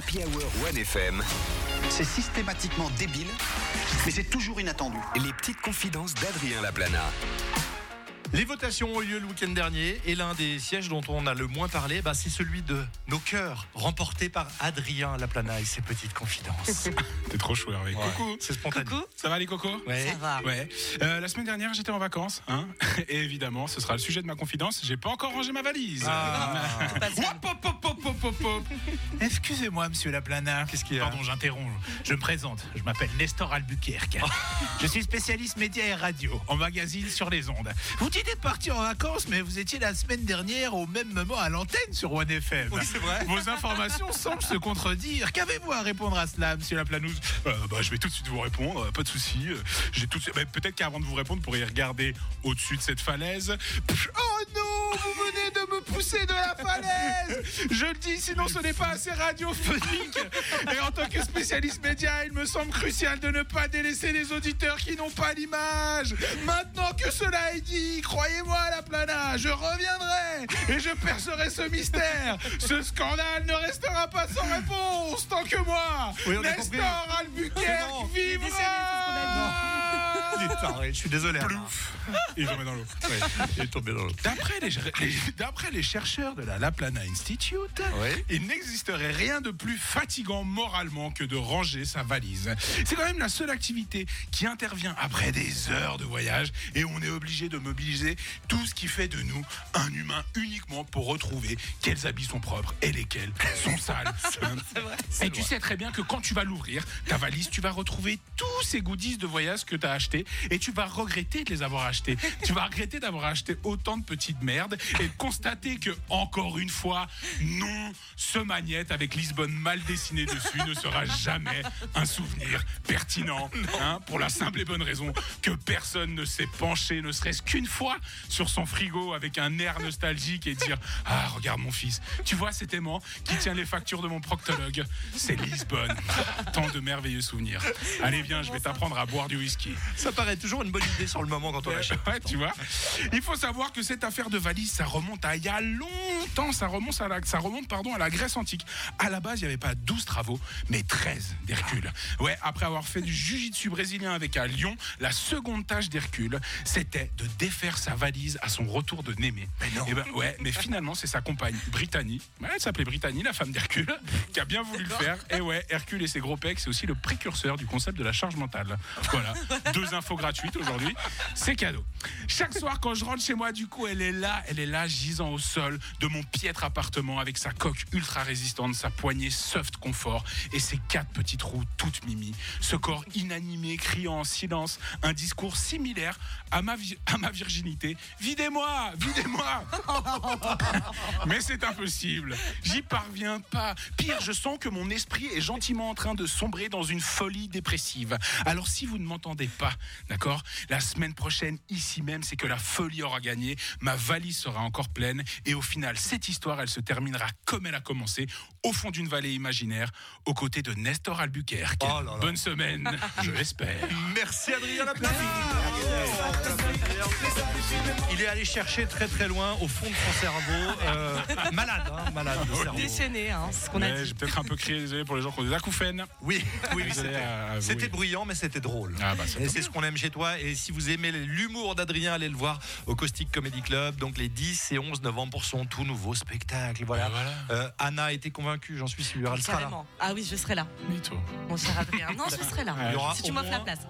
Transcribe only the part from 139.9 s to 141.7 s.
Ça paraît toujours une bonne idée sur le moment quand on